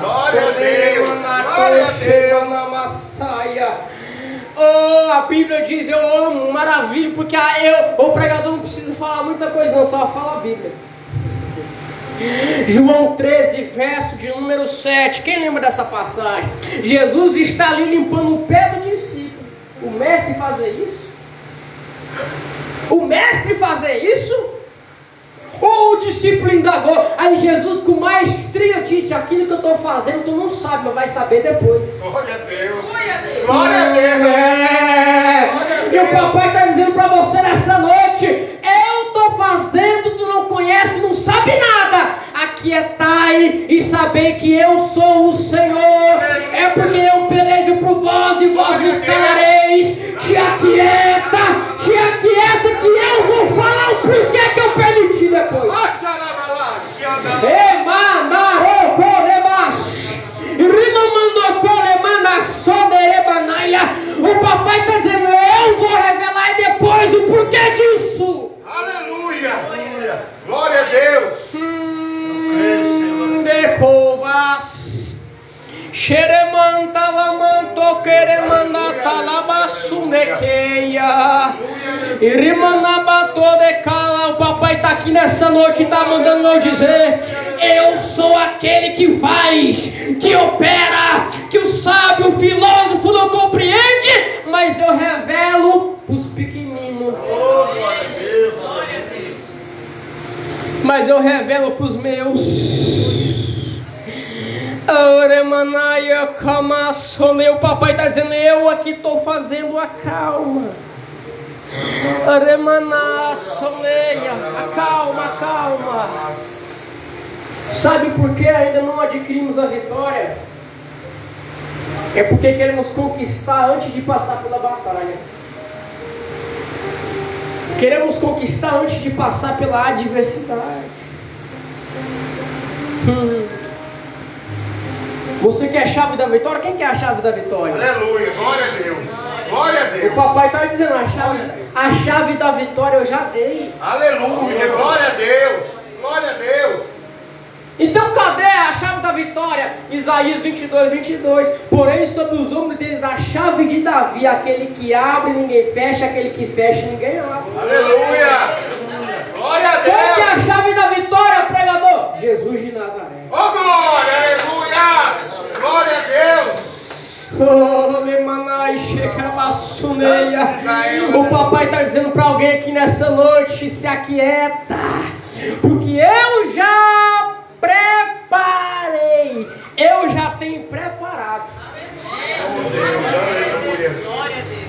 [0.00, 2.50] Glória a Deus, glória a Deus.
[4.56, 9.48] Oh, a Bíblia diz eu amo, maravilha, porque eu, o pregador não precisa falar muita
[9.48, 10.70] coisa, não, só fala a Bíblia.
[12.68, 15.22] João 13, verso de número 7.
[15.22, 16.48] Quem lembra dessa passagem?
[16.82, 19.44] Jesus está ali limpando o pé do discípulo.
[19.82, 21.10] O mestre fazer isso?
[22.90, 24.54] O mestre fazer isso?
[25.64, 27.14] Ou o discípulo indagou?
[27.16, 31.08] Aí Jesus, com maestria, disse: Aquilo que eu estou fazendo, tu não sabe, mas vai
[31.08, 32.00] saber depois.
[32.00, 32.84] Glória a Deus.
[32.84, 33.46] Glória a Deus.
[33.46, 34.26] Glória a Deus.
[34.26, 35.64] É.
[35.90, 40.96] E o papai está dizendo para você nessa noite: Eu estou fazendo, tu não conhece,
[40.96, 42.14] tu não sabe nada.
[42.34, 46.20] Aquietai e saber que eu sou o Senhor.
[46.52, 49.23] É porque eu pelejo por vós e vós me escalareis.
[85.34, 87.18] Nessa noite está mandando eu dizer:
[87.60, 94.78] Eu sou aquele que faz, que opera, que o sábio, o filósofo não compreende, mas
[94.78, 97.14] eu revelo os pequeninos.
[100.84, 102.84] Mas eu revelo para os meus.
[104.86, 110.83] Auremanaia Kamassone, o papai está dizendo, eu aqui estou fazendo a calma.
[112.26, 116.32] Aremanassoneia, a calma, a calma.
[117.66, 120.36] Sabe por que ainda não adquirimos a vitória?
[122.14, 125.16] É porque queremos conquistar antes de passar pela batalha.
[127.78, 130.60] Queremos conquistar antes de passar pela adversidade.
[133.08, 133.46] Hum.
[135.42, 136.60] Você quer a chave da vitória?
[136.60, 137.74] Quem quer a chave da vitória?
[137.74, 138.30] Aleluia.
[138.30, 139.23] Glória a Deus.
[139.50, 140.14] Glória a O Deus.
[140.14, 141.40] papai está dizendo, a chave,
[141.74, 143.72] a chave da vitória eu já dei.
[143.80, 144.66] Aleluia.
[144.68, 145.66] Glória a Deus.
[146.00, 146.82] Glória a Deus.
[147.78, 149.72] Então cadê a chave da vitória?
[149.90, 151.48] Isaías 22, 22.
[151.70, 156.30] Porém, sobre os ombros deles a chave de Davi, aquele que abre ninguém fecha, aquele
[156.30, 157.50] que fecha ninguém abre.
[157.60, 158.58] Aleluia.
[159.36, 160.46] Glória a Qual que é a Deus.
[160.46, 162.16] chave da vitória, pregador?
[162.20, 163.24] Jesus de Nazaré.
[163.32, 164.12] Oh, glória.
[164.18, 165.14] Aleluia.
[165.60, 166.60] Glória a Deus.
[171.18, 174.76] O papai está dizendo para alguém aqui nessa noite: se aquieta,
[175.60, 181.44] porque eu já preparei, eu já tenho preparado.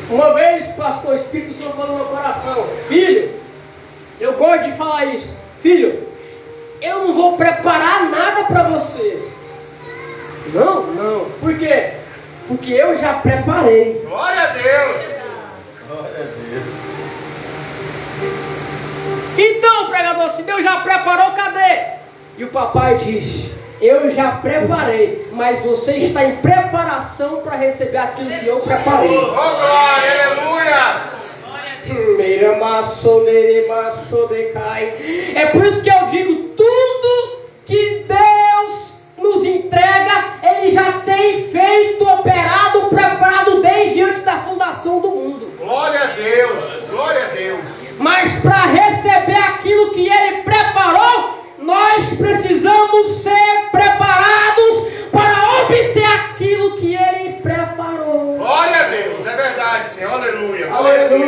[0.10, 3.32] Uma vez, pastor, o Espírito Santo falou no meu coração: Filho,
[4.20, 5.38] eu gosto de falar isso.
[5.62, 6.08] Filho,
[6.82, 9.24] eu não vou preparar nada para você.
[10.54, 11.26] Não, não.
[11.42, 12.05] Por quê?
[12.48, 14.02] Porque eu já preparei.
[14.08, 15.02] Glória a Deus.
[15.88, 16.86] Glória a Deus.
[19.38, 21.96] Então, pregador, se Deus já preparou, cadê?
[22.38, 23.50] E o papai diz:
[23.82, 29.18] Eu já preparei, mas você está em preparação para receber aquilo que eu preparei.
[29.18, 30.26] Oh, glória.
[30.30, 31.16] Aleluia.
[35.36, 40.12] É por isso que eu digo: tudo que Deus nos entrega,
[40.44, 42.35] Ele já tem feito, antes
[44.86, 45.52] da fundação do mundo.
[45.58, 46.90] Glória a Deus.
[46.90, 47.66] Glória a Deus.
[47.98, 51.35] Mas para receber aquilo que Ele preparou,
[51.66, 58.38] nós precisamos ser preparados para obter aquilo que Ele preparou.
[58.38, 59.28] Glória a Deus.
[59.28, 60.12] É verdade, Senhor.
[60.12, 60.72] Aleluia.
[60.72, 61.26] Aleluia.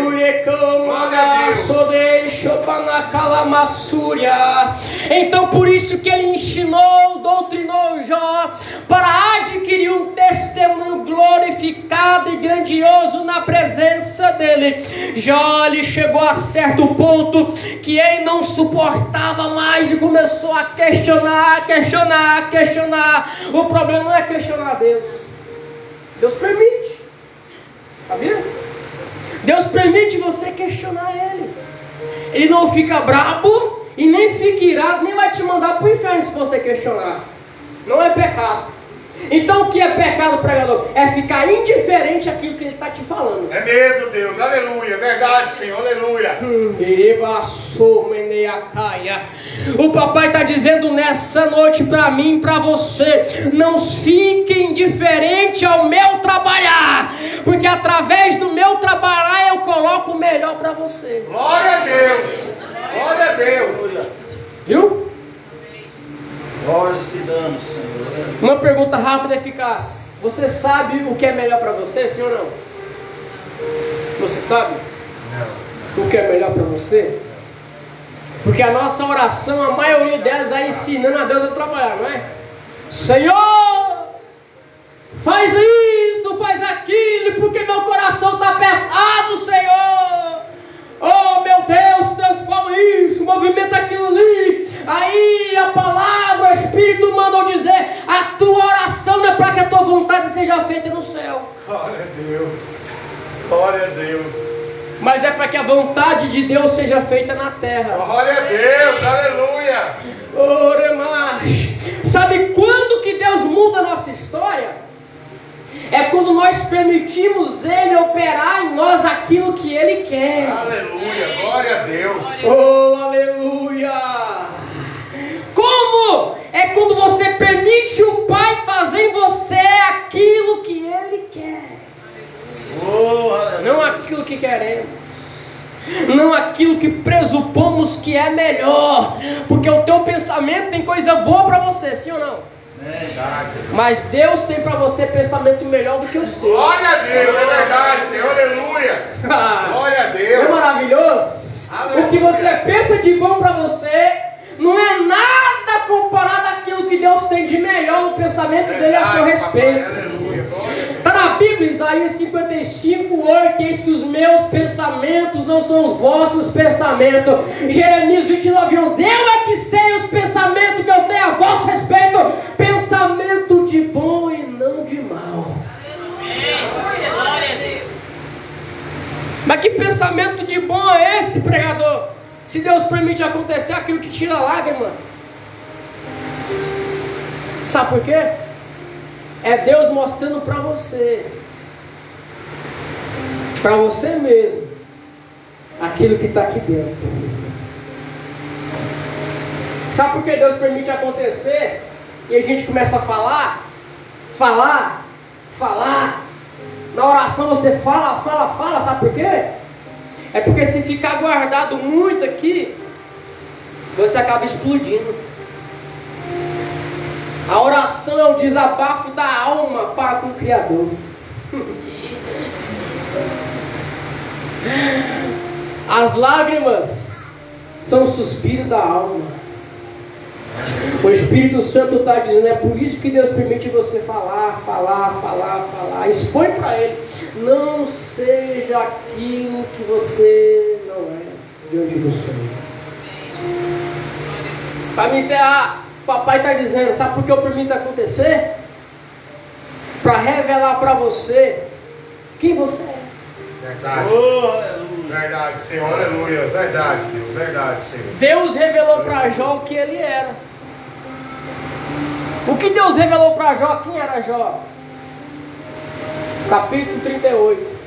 [5.10, 8.52] Então por isso que ele ensinou, doutrinou Jó
[8.88, 14.84] para adquirir um testemunho glorificado e grandioso na presença dele.
[15.16, 17.46] Jó ele chegou a certo ponto
[17.82, 23.38] que ele não suportava mais e começou a questionar, questionar, questionar.
[23.54, 25.04] O problema não é questionar Deus.
[26.20, 27.00] Deus permite.
[28.08, 28.44] Sabia?
[29.44, 31.54] Deus permite você questionar Ele.
[32.34, 36.24] Ele não fica brabo e nem fica irado, nem vai te mandar para o inferno
[36.24, 37.24] se você questionar.
[37.86, 38.72] Não é pecado.
[39.30, 40.88] Então o que é pecado, pregador?
[40.96, 43.52] É ficar indiferente àquilo que ele está te falando.
[43.52, 44.40] É mesmo, Deus.
[44.40, 44.94] Aleluia.
[44.94, 45.78] É verdade, Senhor.
[45.78, 46.38] Aleluia.
[49.78, 56.20] O papai está dizendo nessa noite para mim, para você, não fique indiferente ao meu
[56.20, 57.14] trabalhar,
[57.44, 61.24] porque através do meu trabalhar eu coloco o melhor para você.
[61.28, 62.56] Glória a Deus.
[62.94, 64.08] Glória a Deus.
[64.66, 65.07] Viu?
[68.42, 70.00] Uma pergunta rápida e eficaz.
[70.22, 72.48] Você sabe o que é melhor para você, sim ou não?
[74.20, 74.76] Você sabe
[75.96, 76.04] Não.
[76.04, 77.20] o que é melhor para você?
[78.44, 82.22] Porque a nossa oração, a maioria delas é ensinando a Deus a trabalhar, não é?
[82.90, 84.08] Senhor,
[85.24, 90.42] faz isso, faz aquilo, porque meu coração está apertado, Senhor.
[91.00, 94.68] Oh meu Deus, transforma isso, movimenta aquilo ali.
[94.88, 99.70] Aí a palavra, o Espírito mandou dizer: a tua oração não é para que a
[99.70, 102.54] tua vontade seja feita no céu, Glória a Deus.
[103.50, 104.34] Glória a Deus.
[105.02, 107.96] mas é para que a vontade de Deus seja feita na terra.
[107.98, 109.04] Glória a Deus.
[109.04, 109.94] Aleluia.
[110.36, 111.70] Oremais.
[112.06, 114.87] Sabe quando que Deus muda a nossa história?
[115.92, 120.50] É quando nós permitimos Ele operar em nós aquilo que Ele quer.
[120.50, 121.36] Aleluia.
[121.42, 122.24] Glória a Deus.
[122.44, 123.92] Oh, aleluia!
[125.56, 126.36] Como?
[126.52, 131.64] É quando você permite o Pai fazer em você aquilo que Ele quer.
[132.84, 133.74] Oh, aleluia.
[133.74, 134.98] Não aquilo que queremos.
[136.10, 139.18] Não aquilo que presupomos que é melhor.
[139.48, 142.57] Porque o teu pensamento tem coisa boa para você, sim ou não?
[142.88, 143.50] Verdade.
[143.72, 146.50] Mas Deus tem para você pensamento melhor do que o seu.
[146.52, 147.36] Glória a Deus.
[147.36, 148.30] É verdade, Senhor.
[148.32, 149.02] Aleluia.
[149.24, 150.50] Glória a Não é Deus.
[150.50, 151.48] maravilhoso?
[151.98, 154.14] O que você pensa de bom para você
[154.58, 159.26] não é nada comparado àquilo que Deus tem de melhor no pensamento dele a seu
[159.26, 159.86] Verdade, papai.
[160.48, 166.52] Está na Bíblia, Isaías 55, 8, eis que os meus pensamentos não são os vossos
[166.52, 167.36] pensamentos.
[167.70, 172.20] Jeremias 29, 11, eu é que sei os pensamentos que eu tenho a vosso respeito,
[172.56, 175.48] pensamento de bom e não de mal.
[179.46, 182.10] Mas que pensamento de bom é esse, pregador?
[182.46, 184.92] Se Deus permite acontecer aquilo que tira lágrima.
[187.70, 188.47] Sabe por quê?
[189.44, 191.26] É Deus mostrando para você,
[193.62, 194.68] para você mesmo,
[195.80, 197.08] aquilo que está aqui dentro.
[199.94, 201.82] Sabe por que Deus permite acontecer?
[202.30, 203.66] E a gente começa a falar,
[204.38, 205.06] falar,
[205.58, 206.24] falar.
[206.94, 209.46] Na oração você fala, fala, fala, sabe por quê?
[210.34, 212.76] É porque se ficar guardado muito aqui,
[213.96, 215.27] você acaba explodindo.
[217.50, 220.90] A oração é o desabafo da alma para com o Criador.
[225.88, 227.18] As lágrimas
[227.80, 229.26] são o suspiro da alma.
[231.04, 235.68] O Espírito Santo está dizendo, é por isso que Deus permite você falar, falar, falar,
[235.72, 236.10] falar.
[236.10, 236.98] Expõe para Ele.
[237.38, 241.22] Não seja aquilo que você não é
[241.72, 242.58] diante do Senhor.
[244.96, 248.56] Para me encerrar, papai está dizendo, sabe por que eu permito acontecer?
[250.02, 251.64] Para revelar para você
[252.40, 252.98] quem você é.
[253.62, 254.08] Verdade.
[254.10, 255.20] Oh, aleluia.
[255.20, 255.94] Verdade, Senhor.
[255.94, 256.48] Aleluia.
[256.48, 257.36] Verdade, Deus.
[257.36, 258.06] Verdade, Senhor.
[258.20, 260.30] Deus revelou para Jó o que ele era.
[262.48, 263.82] O que Deus revelou para Jó?
[263.84, 264.64] Quem era Jó?
[266.50, 267.78] Capítulo 38.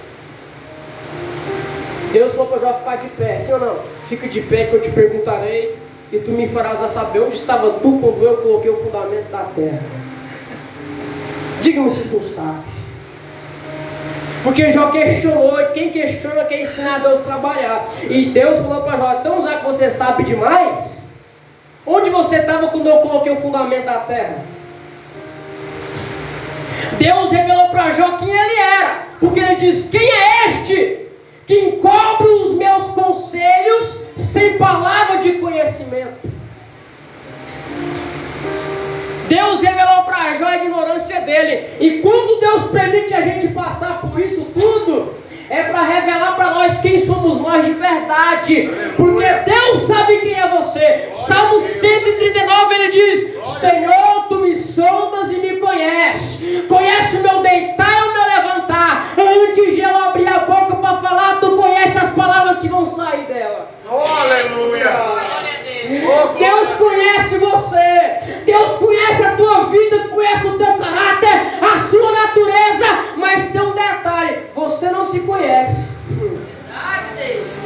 [2.13, 3.79] Deus falou para Jó ficar de pé, sim ou não?
[4.09, 5.79] Fica de pé que eu te perguntarei
[6.13, 9.45] e tu me farás a saber onde estava tu quando eu coloquei o fundamento da
[9.55, 9.83] terra.
[11.61, 12.81] Diga-me se tu sabes.
[14.43, 17.87] Porque Jó questionou, e quem questiona quer ensinar a Deus a trabalhar.
[18.09, 21.05] E Deus falou para Jó: então já que você sabe demais,
[21.87, 24.39] onde você estava quando eu coloquei o fundamento da terra?
[26.99, 31.00] Deus revelou para Jó quem ele era, porque ele diz: Quem é este
[31.51, 36.31] que encobre os meus conselhos sem palavra de conhecimento?
[39.29, 41.67] Deus revelou para Jó a ignorância dele.
[41.81, 45.13] E quando Deus permite a gente passar por isso tudo,
[45.51, 48.71] é para revelar para nós quem somos nós de verdade.
[48.97, 51.11] Porque Deus sabe quem é você.
[51.13, 56.67] Salmo 139 ele diz: Senhor, tu me sondas e me conheces.
[56.69, 59.13] Conhece o meu deitar e o meu levantar.
[59.19, 63.25] Antes de eu abrir a boca para falar, tu conhece as palavras que vão sair
[63.25, 63.69] dela.
[63.91, 65.60] Oh, aleluia.
[66.39, 66.71] Deus.
[66.75, 71.29] Conhece você, Deus conhece a tua vida, conhece o teu caráter,
[71.61, 72.87] a sua natureza,
[73.17, 75.89] mas tem um detalhe: você não se conhece.
[76.09, 77.61] Verdade, Deus.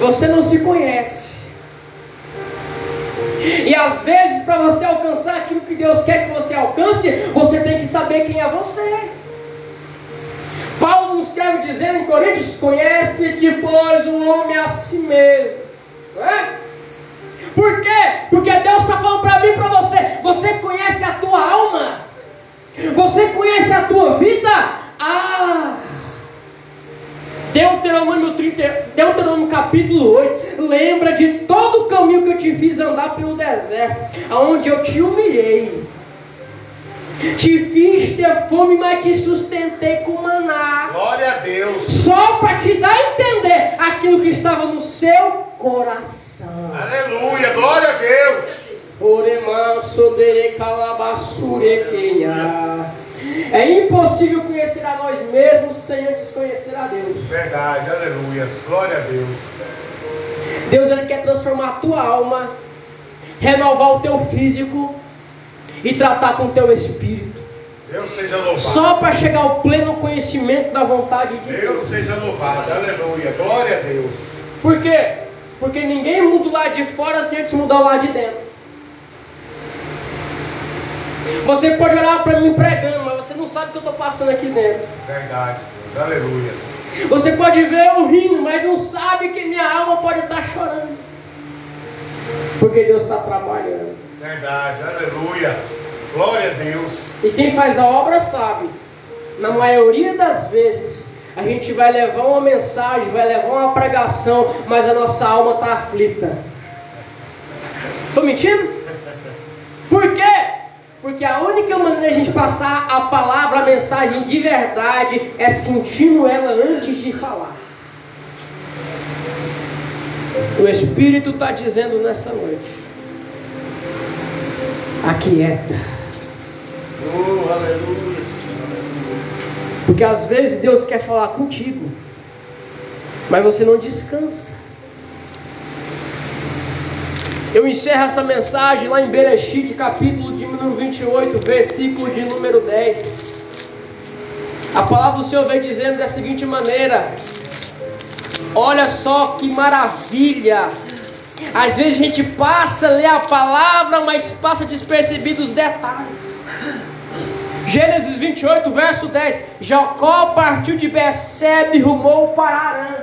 [0.00, 1.24] Você não se conhece.
[3.66, 7.78] E às vezes, para você alcançar aquilo que Deus quer que você alcance, você tem
[7.78, 9.10] que saber quem é você.
[10.80, 15.63] Paulo nos escreve dizendo em Coríntios: Conhece-te, pois, o homem a si mesmo.
[17.54, 17.88] Por quê?
[18.30, 20.18] Porque Deus está falando para mim e para você.
[20.22, 22.00] Você conhece a tua alma?
[22.94, 24.50] Você conhece a tua vida?
[24.98, 25.76] Ah!
[27.52, 28.62] Deuteronômio, 30,
[28.96, 30.62] Deuteronômio capítulo 8.
[30.62, 35.00] Lembra de todo o caminho que eu te fiz andar pelo deserto, aonde eu te
[35.00, 35.84] humilhei.
[37.38, 40.90] Te fiz ter fome, mas te sustentei com maná.
[40.92, 41.92] Glória a Deus.
[41.92, 46.70] Só para te dar a entender aquilo que estava no seu coração.
[46.74, 47.52] Aleluia.
[47.52, 48.64] Glória a Deus.
[53.52, 57.16] É impossível conhecer a nós mesmos sem antes conhecer a Deus.
[57.28, 57.90] Verdade.
[57.90, 58.48] Aleluia.
[58.66, 59.36] Glória a Deus.
[60.70, 62.50] Deus ele quer transformar a tua alma,
[63.40, 64.94] renovar o teu físico
[65.84, 67.42] e tratar com o teu espírito.
[67.90, 68.60] Deus seja louvado.
[68.60, 71.60] Só para chegar ao pleno conhecimento da vontade de Deus.
[71.60, 72.72] Deus seja louvado.
[72.72, 73.32] Aleluia.
[73.32, 74.10] Glória a Deus.
[74.62, 75.18] Por quê?
[75.60, 78.44] Porque ninguém muda o lado de fora sem antes mudar o lado de dentro.
[81.46, 84.30] Você pode olhar para mim pregando, mas você não sabe o que eu estou passando
[84.30, 84.86] aqui dentro.
[85.06, 85.60] Verdade,
[85.92, 86.04] Deus.
[86.04, 86.52] Aleluia.
[87.08, 90.96] Você pode ver eu rindo, mas não sabe que minha alma pode estar chorando.
[92.58, 94.03] Porque Deus está trabalhando.
[94.24, 94.82] Verdade.
[94.82, 95.54] Aleluia.
[96.14, 97.02] Glória a Deus.
[97.22, 98.70] E quem faz a obra sabe.
[99.38, 104.88] Na maioria das vezes, a gente vai levar uma mensagem, vai levar uma pregação, mas
[104.88, 106.38] a nossa alma está aflita.
[108.08, 108.66] Estou mentindo?
[109.90, 110.22] Por quê?
[111.02, 115.50] Porque a única maneira de a gente passar a palavra, a mensagem de verdade, é
[115.50, 117.54] sentindo ela antes de falar.
[120.58, 122.84] O Espírito está dizendo nessa noite:
[125.08, 125.74] aquieta.
[127.14, 129.24] Oh, aleluia, Senhor, aleluia.
[129.86, 131.90] Porque às vezes Deus quer falar contigo,
[133.30, 134.54] mas você não descansa.
[137.54, 143.34] Eu encerro essa mensagem lá em Bereshit, capítulo de número 28, versículo de número 10.
[144.74, 147.14] A palavra do Senhor vem dizendo da seguinte maneira:
[148.56, 150.68] Olha só que maravilha!
[151.52, 156.24] Às vezes a gente passa a ler a palavra, mas passa despercebido os detalhes.
[157.66, 159.40] Gênesis 28, verso 10.
[159.60, 162.94] Jacó partiu de Becebe e rumou para Arã.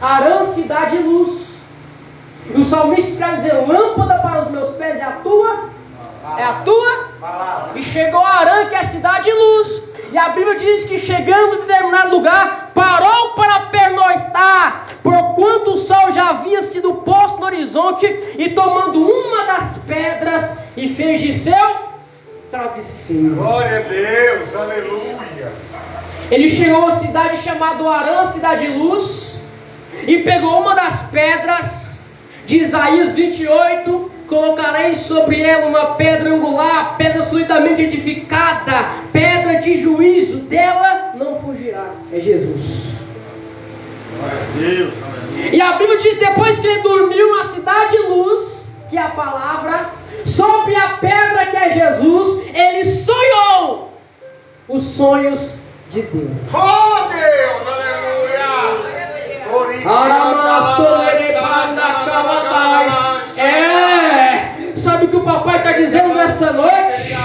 [0.00, 1.58] Arã, cidade e luz.
[2.46, 5.68] E o salmista escreve dizendo: Lâmpada para os meus pés é a tua?
[6.36, 7.08] É a tua?
[7.74, 9.87] E chegou a Arã, que é a cidade e luz.
[10.10, 16.10] E a Bíblia diz que chegando em determinado lugar, parou para pernoitar, porquanto o sol
[16.12, 18.06] já havia sido posto no horizonte,
[18.38, 21.76] e tomando uma das pedras, e fez de seu
[22.50, 23.34] travesseiro.
[23.34, 24.56] Glória a Deus.
[24.56, 25.52] Aleluia.
[26.30, 29.42] Ele chegou a cidade chamada Arã, cidade de luz,
[30.06, 31.97] e pegou uma das pedras
[32.48, 40.38] de Isaías 28, colocarei sobre ela uma pedra angular, pedra solidamente edificada, pedra de juízo,
[40.38, 41.90] dela não fugirá.
[42.10, 42.94] É Jesus.
[44.16, 44.94] Glória Deus.
[45.52, 49.10] E a Bíblia diz depois que ele dormiu na cidade de luz, que é a
[49.10, 49.90] palavra,
[50.24, 53.92] sobre a pedra que é Jesus, ele sonhou
[54.68, 55.56] os sonhos
[55.90, 56.30] de Deus.
[56.54, 57.68] Oh Deus.
[59.84, 61.27] Aleluia.
[63.36, 67.16] É, sabe o que o papai está dizendo nessa noite?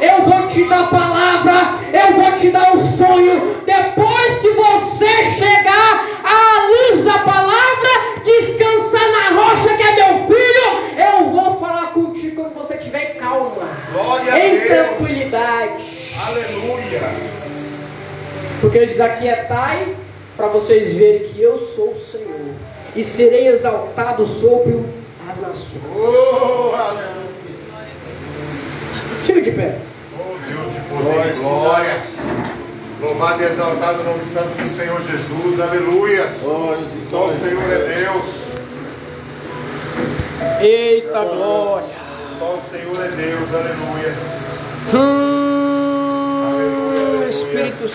[0.00, 1.52] Eu vou te dar a palavra,
[1.92, 3.62] eu vou te dar o sonho.
[3.64, 10.98] Depois que você chegar à luz da palavra, descansar na rocha que é meu filho,
[10.98, 16.16] eu vou falar contigo quando você estiver em calma, Glória em tranquilidade.
[16.26, 17.00] Aleluia.
[18.60, 19.94] Porque ele diz: Aquietai
[20.36, 22.54] para vocês verem que eu sou o Senhor
[22.94, 24.78] e serei exaltado sobre
[25.28, 25.82] as nações.
[25.96, 27.12] Oh, aleluia.
[29.24, 29.78] Fica de pé.
[30.18, 31.96] Oh Deus de poder e glória.
[33.00, 35.60] Louvado e exaltado o nome santo do Senhor Jesus.
[35.60, 36.26] Aleluia.
[36.42, 37.42] Glórias e Só o glórias.
[37.42, 38.24] Senhor é Deus.
[40.60, 41.86] Eita glória.
[42.38, 43.48] Só o Senhor é Deus.
[43.54, 44.14] Aleluia.
[44.94, 47.28] Hum, Aleluia, aleluia.
[47.28, 47.92] Espírito Santo.